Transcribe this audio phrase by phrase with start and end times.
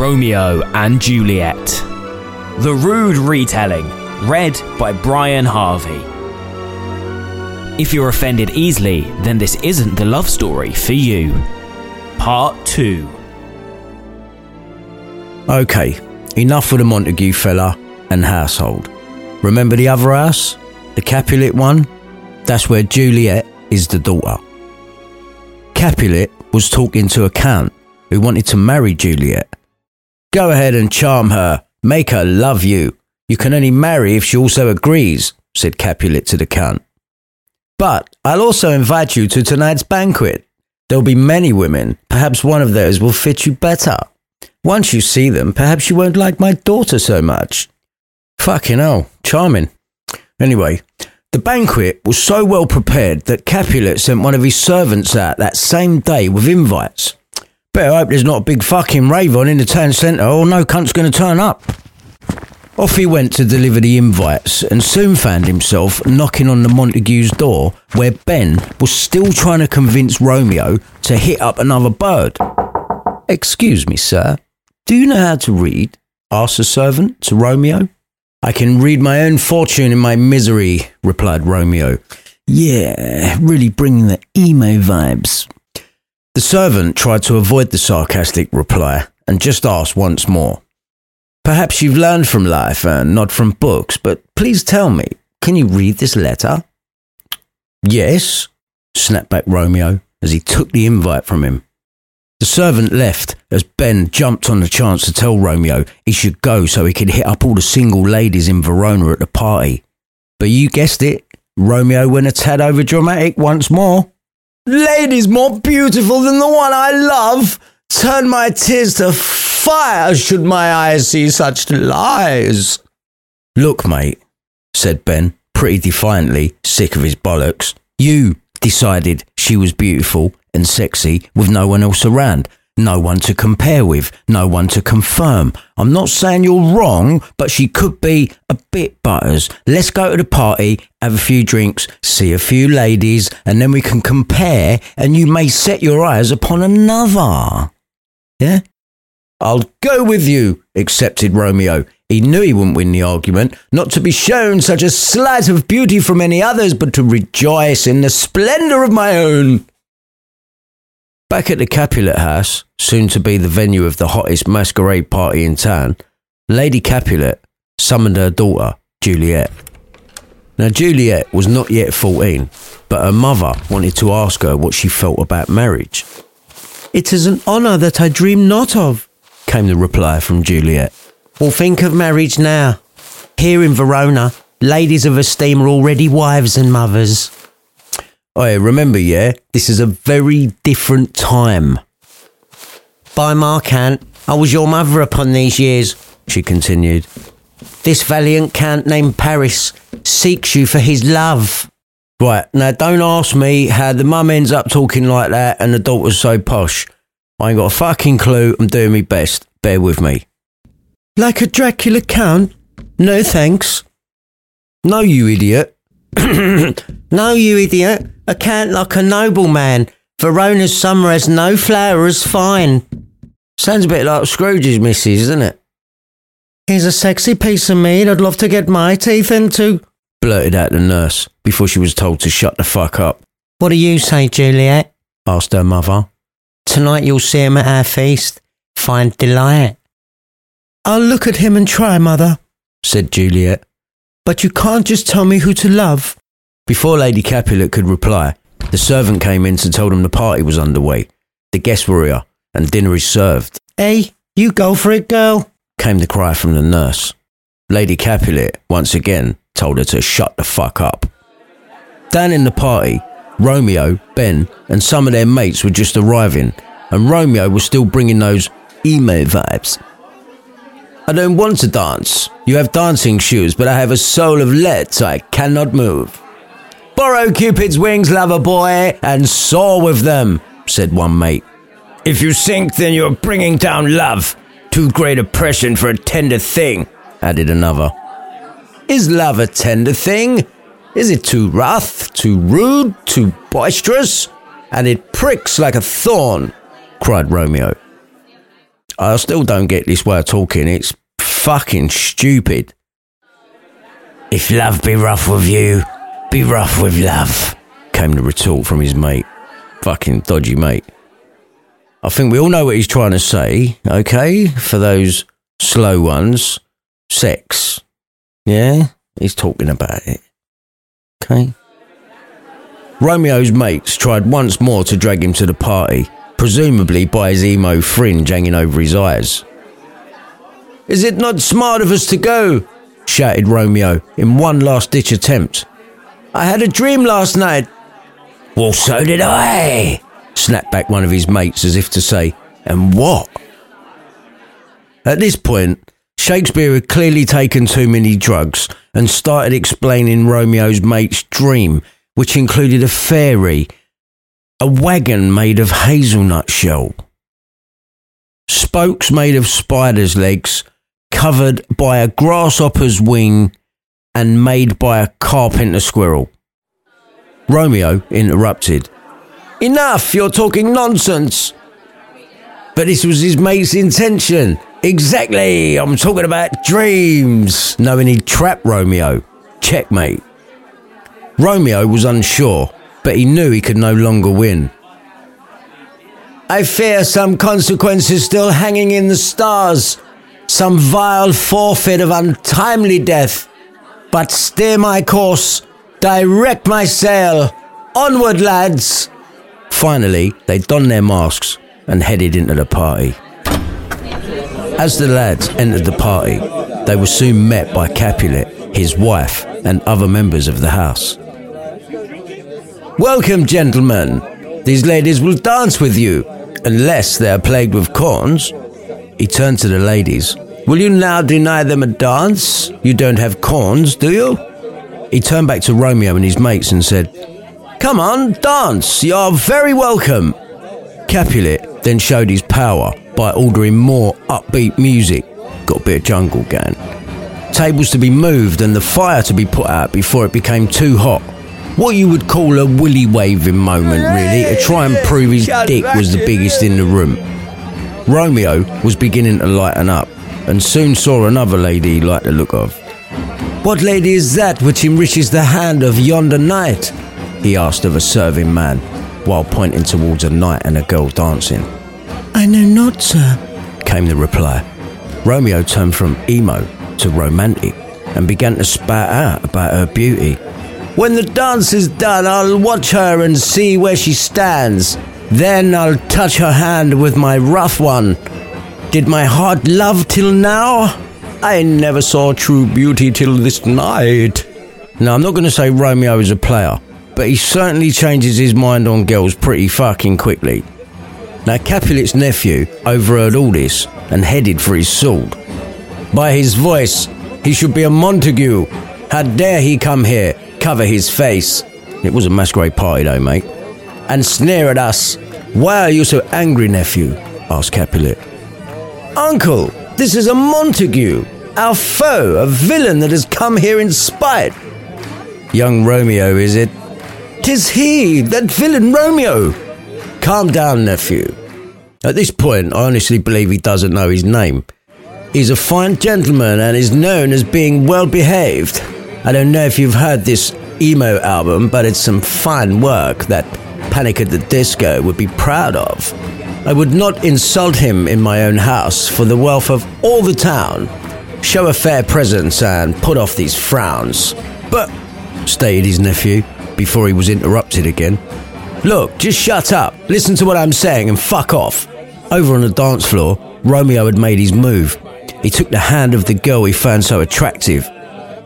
[0.00, 1.66] Romeo and Juliet.
[2.60, 3.86] The Rude Retelling,
[4.26, 6.00] read by Brian Harvey.
[7.78, 11.34] If you're offended easily, then this isn't the love story for you.
[12.16, 13.06] Part 2.
[15.50, 16.00] Okay,
[16.34, 17.76] enough with the Montague fella
[18.08, 18.88] and household.
[19.42, 20.56] Remember the other house?
[20.94, 21.86] The Capulet one?
[22.46, 24.38] That's where Juliet is the daughter.
[25.74, 27.74] Capulet was talking to a count
[28.08, 29.59] who wanted to marry Juliet.
[30.32, 32.96] Go ahead and charm her, make her love you.
[33.28, 36.82] You can only marry if she also agrees, said Capulet to the count.
[37.78, 40.46] But I'll also invite you to tonight's banquet.
[40.88, 41.98] There'll be many women.
[42.08, 43.96] Perhaps one of those will fit you better.
[44.62, 47.68] Once you see them, perhaps you won't like my daughter so much.
[48.38, 49.70] Fucking hell, charming.
[50.38, 50.82] Anyway,
[51.32, 55.56] the banquet was so well prepared that Capulet sent one of his servants out that
[55.56, 57.16] same day with invites.
[57.72, 60.64] Better hope there's not a big fucking rave on in the town centre or no
[60.64, 61.62] cunt's going to turn up.
[62.76, 67.30] Off he went to deliver the invites and soon found himself knocking on the Montague's
[67.30, 72.36] door where Ben was still trying to convince Romeo to hit up another bird.
[73.28, 74.36] Excuse me, sir.
[74.86, 75.96] Do you know how to read?
[76.32, 77.88] asked the servant to Romeo.
[78.42, 81.98] I can read my own fortune in my misery, replied Romeo.
[82.46, 85.46] Yeah, really bringing the emo vibes.
[86.34, 90.62] The servant tried to avoid the sarcastic reply and just asked once more.
[91.42, 95.06] Perhaps you've learned from life and not from books, but please tell me,
[95.42, 96.62] can you read this letter?
[97.82, 98.46] Yes,
[98.94, 101.64] snapped back Romeo as he took the invite from him.
[102.38, 106.64] The servant left as Ben jumped on the chance to tell Romeo he should go
[106.64, 109.82] so he could hit up all the single ladies in Verona at the party.
[110.38, 111.26] But you guessed it,
[111.56, 114.09] Romeo went a tad over dramatic once more.
[114.66, 120.72] Ladies more beautiful than the one I love, turn my tears to fire should my
[120.72, 122.78] eyes see such lies.
[123.56, 124.22] Look, mate,
[124.74, 127.74] said Ben, pretty defiantly, sick of his bollocks.
[127.98, 132.48] You decided she was beautiful and sexy with no one else around.
[132.76, 135.52] No one to compare with, no one to confirm.
[135.76, 139.50] I'm not saying you're wrong, but she could be a bit butters.
[139.66, 143.72] Let's go to the party, have a few drinks, see a few ladies, and then
[143.72, 147.70] we can compare, and you may set your eyes upon another.
[148.38, 148.60] Yeah?
[149.40, 151.84] I'll go with you, accepted Romeo.
[152.08, 155.68] He knew he wouldn't win the argument, not to be shown such a slight of
[155.68, 159.66] beauty from any others, but to rejoice in the splendour of my own.
[161.30, 165.44] Back at the Capulet house, soon to be the venue of the hottest masquerade party
[165.44, 165.96] in town,
[166.48, 167.40] Lady Capulet
[167.78, 169.52] summoned her daughter, Juliet.
[170.58, 172.50] Now, Juliet was not yet 14,
[172.88, 176.04] but her mother wanted to ask her what she felt about marriage.
[176.92, 179.08] It is an honour that I dream not of,
[179.46, 180.92] came the reply from Juliet.
[181.40, 182.80] Well, think of marriage now.
[183.38, 187.30] Here in Verona, ladies of esteem are already wives and mothers.
[188.36, 191.80] Oh, I remember, yeah, this is a very different time.
[193.16, 195.96] By Mark Ant, I was your mother upon these years,
[196.28, 197.06] she continued.
[197.82, 199.72] This valiant count named Paris
[200.04, 201.70] seeks you for his love.
[202.20, 205.78] Right, now don't ask me how the mum ends up talking like that and the
[205.78, 206.86] daughter's so posh.
[207.40, 208.54] I ain't got a fucking clue.
[208.60, 209.48] I'm doing my best.
[209.62, 210.26] Bear with me.
[211.16, 212.54] Like a Dracula count?
[212.98, 213.82] No thanks.
[214.84, 215.76] No, you idiot.
[217.10, 218.06] no, you idiot.
[218.26, 219.88] A count like a nobleman.
[220.20, 222.82] Verona's summer has no flower as fine.
[223.58, 225.60] Sounds a bit like Scrooge's missus, isn't it?
[226.66, 229.80] Here's a sexy piece of meat I'd love to get my teeth into.
[230.20, 233.22] blurted out the nurse before she was told to shut the fuck up.
[233.58, 234.94] What do you say, Juliet?
[235.26, 236.08] asked her mother.
[236.66, 238.40] Tonight you'll see him at our feast.
[238.76, 239.76] Find delight.
[240.84, 242.38] I'll look at him and try, mother,
[242.84, 243.64] said Juliet.
[244.24, 246.16] But you can't just tell me who to love.
[246.66, 248.36] Before Lady Capulet could reply,
[248.70, 251.08] the servant came in to tell them the party was underway.
[251.52, 252.22] The guests were here,
[252.54, 253.58] and dinner is served.
[253.76, 257.12] Hey, you go for it, girl, came the cry from the nurse.
[257.68, 261.06] Lady Capulet, once again, told her to shut the fuck up.
[262.10, 263.00] Down in the party,
[263.38, 266.52] Romeo, Ben, and some of their mates were just arriving,
[266.90, 268.50] and Romeo was still bringing those
[268.84, 269.82] emo vibes.
[271.10, 272.30] I don't want to dance.
[272.46, 276.22] You have dancing shoes, but I have a soul of lead, so I cannot move.
[276.94, 281.42] Borrow Cupid's wings, lover boy, and soar with them, said one mate.
[282.04, 284.36] If you sink, then you're bringing down love.
[284.70, 286.86] Too great oppression for a tender thing,
[287.22, 287.90] added another.
[288.86, 290.46] Is love a tender thing?
[290.94, 294.28] Is it too rough, too rude, too boisterous?
[294.70, 296.52] And it pricks like a thorn,
[297.02, 297.76] cried Romeo.
[298.96, 300.68] I still don't get this way of talking.
[300.68, 300.94] It's
[301.40, 302.74] fucking stupid.
[304.30, 305.82] If love be rough with you,
[306.30, 307.56] be rough with love,
[307.94, 309.24] came the retort from his mate.
[309.82, 310.84] Fucking dodgy mate.
[312.02, 314.48] I think we all know what he's trying to say, okay?
[314.48, 315.24] For those
[315.58, 316.58] slow ones,
[317.08, 317.80] sex.
[318.44, 318.88] Yeah?
[319.18, 320.20] He's talking about it.
[321.24, 321.54] Okay?
[323.00, 327.80] Romeo's mates tried once more to drag him to the party, presumably by his emo
[327.80, 329.44] fringe hanging over his eyes.
[330.90, 332.66] Is it not smart of us to go?
[333.06, 335.64] shouted Romeo in one last ditch attempt.
[336.34, 337.68] I had a dream last night.
[338.56, 340.00] Well, so did I,
[340.34, 342.34] snapped back one of his mates as if to say,
[342.64, 343.28] And what?
[345.04, 351.22] At this point, Shakespeare had clearly taken too many drugs and started explaining Romeo's mate's
[351.22, 351.82] dream,
[352.16, 353.68] which included a fairy,
[354.58, 356.94] a wagon made of hazelnut shell,
[358.48, 360.64] spokes made of spider's legs,
[361.10, 363.54] covered by a grasshopper's wing,
[364.14, 366.30] and made by a carpenter squirrel.
[367.48, 368.88] Romeo interrupted.
[369.60, 371.52] Enough, you're talking nonsense.
[372.74, 374.58] But this was his mate's intention.
[374.82, 377.78] Exactly, I'm talking about dreams.
[377.78, 379.22] Knowing he'd trap Romeo.
[379.60, 380.22] Checkmate.
[381.38, 382.70] Romeo was unsure,
[383.02, 384.70] but he knew he could no longer win.
[386.48, 389.98] I fear some consequences still hanging in the stars,
[390.50, 393.48] some vile forfeit of untimely death.
[394.10, 395.62] But steer my course,
[396.00, 397.54] direct my sail.
[397.94, 399.08] Onward, lads!
[399.70, 401.56] Finally, they donned their masks
[401.86, 403.14] and headed into the party.
[404.76, 406.38] As the lads entered the party,
[406.84, 411.16] they were soon met by Capulet, his wife, and other members of the house.
[412.98, 414.62] Welcome, gentlemen.
[414.64, 416.24] These ladies will dance with you,
[416.64, 418.52] unless they are plagued with corns.
[419.20, 420.34] He turned to the ladies.
[420.66, 422.70] Will you now deny them a dance?
[422.82, 425.08] You don't have corns, do you?
[425.10, 427.12] He turned back to Romeo and his mates and said,
[427.80, 429.04] Come on, dance.
[429.04, 430.34] You're very welcome.
[431.06, 435.26] Capulet then showed his power by ordering more upbeat music.
[435.66, 436.74] Got a bit of jungle going.
[437.52, 440.96] Tables to be moved and the fire to be put out before it became too
[440.96, 441.20] hot.
[441.76, 445.84] What you would call a willy waving moment, really, to try and prove his dick
[445.94, 447.18] was the biggest in the room.
[448.08, 450.08] Romeo was beginning to lighten up
[450.46, 452.76] and soon saw another lady he liked the look of.
[453.64, 456.86] What lady is that which enriches the hand of yonder knight?
[457.42, 458.78] He asked of a serving man
[459.26, 461.62] while pointing towards a knight and a girl dancing.
[462.34, 463.38] I know not, sir,
[463.84, 464.64] came the reply.
[465.24, 466.66] Romeo turned from emo
[466.98, 467.74] to romantic
[468.16, 470.34] and began to spout out about her beauty.
[470.96, 474.96] When the dance is done, I'll watch her and see where she stands.
[475.30, 478.16] Then I'll touch her hand with my rough one.
[478.90, 480.96] Did my heart love till now?
[481.42, 484.46] I never saw true beauty till this night.
[484.98, 486.80] Now, I'm not going to say Romeo is a player,
[487.14, 490.64] but he certainly changes his mind on girls pretty fucking quickly.
[491.46, 495.30] Now, Capulet's nephew overheard all this and headed for his sword.
[496.12, 497.06] By his voice,
[497.44, 498.66] he should be a Montague.
[499.10, 501.62] How dare he come here, cover his face?
[502.04, 503.44] It was a masquerade party, though, mate.
[504.10, 505.14] And sneer at us.
[505.54, 507.14] Why are you so angry, nephew?
[507.48, 508.18] asked Capulet.
[509.16, 511.24] Uncle, this is a Montague,
[511.56, 514.52] our foe, a villain that has come here in spite.
[515.52, 516.70] Young Romeo, is it?
[517.44, 519.52] Tis he, that villain Romeo.
[520.20, 521.32] Calm down, nephew.
[522.02, 524.64] At this point, I honestly believe he doesn't know his name.
[525.32, 528.80] He's a fine gentleman and is known as being well behaved.
[529.24, 533.44] I don't know if you've heard this emo album, but it's some fine work that
[533.90, 536.12] Panic at the Disco would be proud of.
[536.66, 540.34] I would not insult him in my own house for the wealth of all the
[540.34, 540.88] town.
[541.42, 544.34] Show a fair presence and put off these frowns.
[544.70, 544.90] But,
[545.46, 546.42] stated his nephew
[546.76, 548.18] before he was interrupted again.
[548.84, 551.86] Look, just shut up, listen to what I'm saying, and fuck off.
[552.32, 554.98] Over on the dance floor, Romeo had made his move.
[555.42, 557.88] He took the hand of the girl he found so attractive,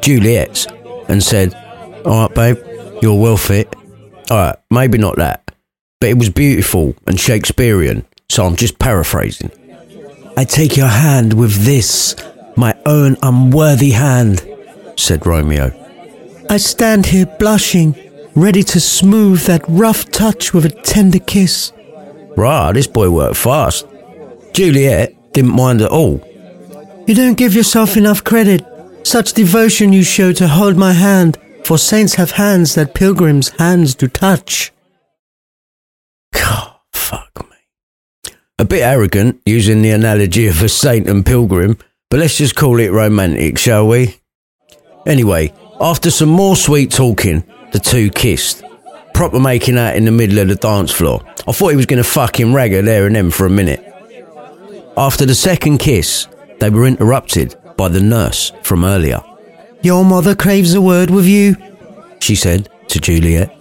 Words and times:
Juliet, 0.01 0.67
and 1.09 1.23
said, 1.23 1.55
Alright, 2.05 2.35
babe, 2.35 2.59
you're 3.03 3.21
well 3.21 3.37
fit. 3.37 3.74
Alright, 4.31 4.57
maybe 4.71 4.99
not 4.99 5.17
that, 5.17 5.51
but 6.01 6.11
it 6.11 6.19
was 6.19 6.31
beautiful 6.31 6.95
and 7.07 7.21
Shakespearean, 7.21 8.07
so 8.31 8.47
I'm 8.47 8.57
just 8.57 8.79
paraphrasing. 8.79 9.51
I 10.37 10.45
take 10.45 10.77
your 10.77 10.89
hand 10.89 11.35
with 11.35 11.65
this, 11.65 12.17
my 12.57 12.75
own 12.87 13.17
unworthy 13.23 13.91
hand, 13.91 14.47
said 14.97 15.27
Romeo. 15.27 15.73
I 16.49 16.57
stand 16.57 17.07
here 17.07 17.27
blushing, 17.39 17.95
ready 18.35 18.63
to 18.65 18.81
smooth 18.81 19.43
that 19.43 19.65
rough 19.69 20.11
touch 20.11 20.53
with 20.53 20.65
a 20.65 20.71
tender 20.71 21.19
kiss. 21.19 21.73
Right, 22.37 22.73
this 22.73 22.87
boy 22.87 23.11
worked 23.11 23.37
fast. 23.37 23.87
Juliet 24.53 25.33
didn't 25.33 25.55
mind 25.55 25.83
at 25.83 25.91
all. 25.91 26.21
You 27.07 27.15
don't 27.15 27.37
give 27.37 27.55
yourself 27.55 27.97
enough 27.97 28.25
credit. 28.25 28.65
Such 29.03 29.35
devotion 29.35 29.93
you 29.93 30.03
show 30.03 30.33
to 30.33 30.49
hold 30.49 30.77
my 30.77 30.93
hand, 30.93 31.39
for 31.65 31.79
saints 31.79 32.15
have 32.15 32.33
hands 32.33 32.75
that 32.75 32.95
pilgrims' 32.95 33.49
hands 33.59 33.95
do 33.95 34.07
touch. 34.07 34.73
God, 36.33 36.77
fuck 36.93 37.51
me. 37.51 38.33
A 38.59 38.65
bit 38.65 38.83
arrogant, 38.83 39.41
using 39.47 39.83
the 39.83 39.91
analogy 39.91 40.47
of 40.47 40.63
a 40.63 40.69
saint 40.69 41.09
and 41.09 41.25
pilgrim, 41.25 41.79
but 42.11 42.21
let's 42.21 42.37
just 42.37 42.55
call 42.55 42.79
it 42.79 42.93
romantic, 42.93 43.59
shall 43.59 43.89
we? 43.89 44.17
Anyway, 45.07 45.53
after 45.81 46.11
some 46.11 46.29
more 46.29 46.55
sweet 46.55 46.91
talking, 46.91 47.45
the 47.73 47.79
two 47.79 48.11
kissed. 48.11 48.63
Proper 49.15 49.41
making 49.41 49.79
out 49.79 49.97
in 49.97 50.05
the 50.05 50.11
middle 50.11 50.39
of 50.41 50.49
the 50.49 50.57
dance 50.57 50.91
floor. 50.91 51.23
I 51.47 51.53
thought 51.53 51.69
he 51.69 51.77
was 51.77 51.87
going 51.87 52.03
to 52.03 52.09
fucking 52.09 52.53
rag 52.53 52.73
her 52.73 52.83
there 52.83 53.07
and 53.07 53.17
then 53.17 53.31
for 53.31 53.47
a 53.47 53.51
minute. 53.51 53.81
After 54.97 55.25
the 55.25 55.35
second 55.35 55.79
kiss, 55.79 56.29
they 56.61 56.71
were 56.71 56.87
interrupted 56.87 57.57
by 57.77 57.89
the 57.89 58.01
nurse 58.01 58.53
from 58.63 58.85
earlier. 58.85 59.23
Your 59.85 60.03
mother 60.03 60.35
craves 60.35 60.73
a 60.73 60.81
word 60.81 61.11
with 61.11 61.27
you, 61.27 61.57
she 62.19 62.37
said 62.37 62.71
to 62.89 62.99
Juliet. 62.99 63.55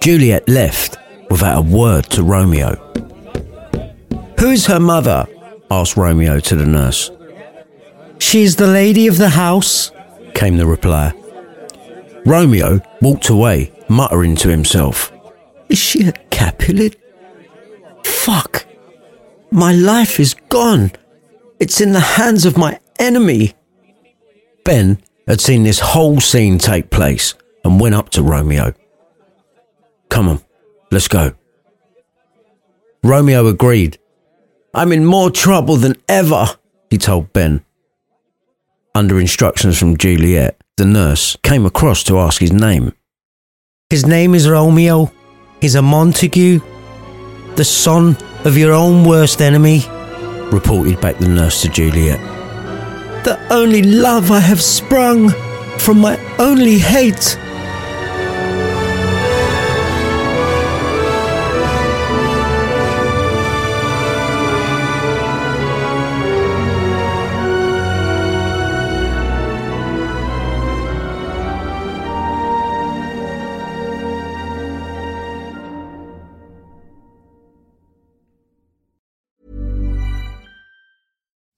Juliet 0.00 0.48
left 0.48 0.96
without 1.28 1.58
a 1.58 1.62
word 1.62 2.04
to 2.10 2.22
Romeo. 2.22 2.76
Who 4.38 4.50
is 4.50 4.66
her 4.66 4.78
mother? 4.78 5.26
asked 5.72 5.96
Romeo 5.96 6.38
to 6.38 6.54
the 6.54 6.64
nurse. 6.64 7.10
She's 8.20 8.54
the 8.54 8.68
lady 8.68 9.08
of 9.08 9.18
the 9.18 9.30
house, 9.30 9.90
came 10.36 10.56
the 10.56 10.68
reply. 10.68 11.12
Romeo 12.24 12.80
walked 13.02 13.28
away, 13.28 13.72
muttering 13.88 14.36
to 14.36 14.48
himself. 14.48 15.12
Is 15.68 15.78
she 15.78 16.06
a 16.06 16.12
Capulet? 16.30 16.94
Fuck! 18.04 18.66
My 19.50 19.72
life 19.72 20.20
is 20.20 20.34
gone. 20.48 20.92
It's 21.58 21.80
in 21.80 21.90
the 21.90 21.98
hands 21.98 22.46
of 22.46 22.56
my 22.56 22.78
enemy. 23.00 23.54
Ben 24.62 24.98
had 25.26 25.40
seen 25.40 25.62
this 25.62 25.80
whole 25.80 26.20
scene 26.20 26.58
take 26.58 26.90
place 26.90 27.34
and 27.64 27.80
went 27.80 27.94
up 27.94 28.10
to 28.10 28.22
Romeo. 28.22 28.74
Come 30.08 30.28
on, 30.28 30.40
let's 30.90 31.08
go. 31.08 31.34
Romeo 33.02 33.46
agreed. 33.46 33.98
I'm 34.74 34.92
in 34.92 35.04
more 35.04 35.30
trouble 35.30 35.76
than 35.76 35.96
ever, 36.08 36.46
he 36.90 36.98
told 36.98 37.32
Ben. 37.32 37.64
Under 38.94 39.18
instructions 39.18 39.78
from 39.78 39.96
Juliet, 39.96 40.60
the 40.76 40.84
nurse 40.84 41.36
came 41.42 41.66
across 41.66 42.02
to 42.04 42.18
ask 42.18 42.40
his 42.40 42.52
name. 42.52 42.92
His 43.90 44.06
name 44.06 44.34
is 44.34 44.48
Romeo. 44.48 45.12
He's 45.60 45.74
a 45.74 45.82
Montague, 45.82 46.60
the 47.56 47.64
son 47.64 48.16
of 48.44 48.58
your 48.58 48.72
own 48.72 49.04
worst 49.04 49.40
enemy, 49.40 49.82
reported 50.50 51.00
back 51.00 51.18
the 51.18 51.28
nurse 51.28 51.62
to 51.62 51.68
Juliet. 51.68 52.33
The 53.24 53.38
only 53.50 53.82
love 53.82 54.30
I 54.30 54.40
have 54.40 54.60
sprung 54.60 55.30
from 55.78 55.98
my 55.98 56.18
only 56.38 56.78
hate. 56.78 57.38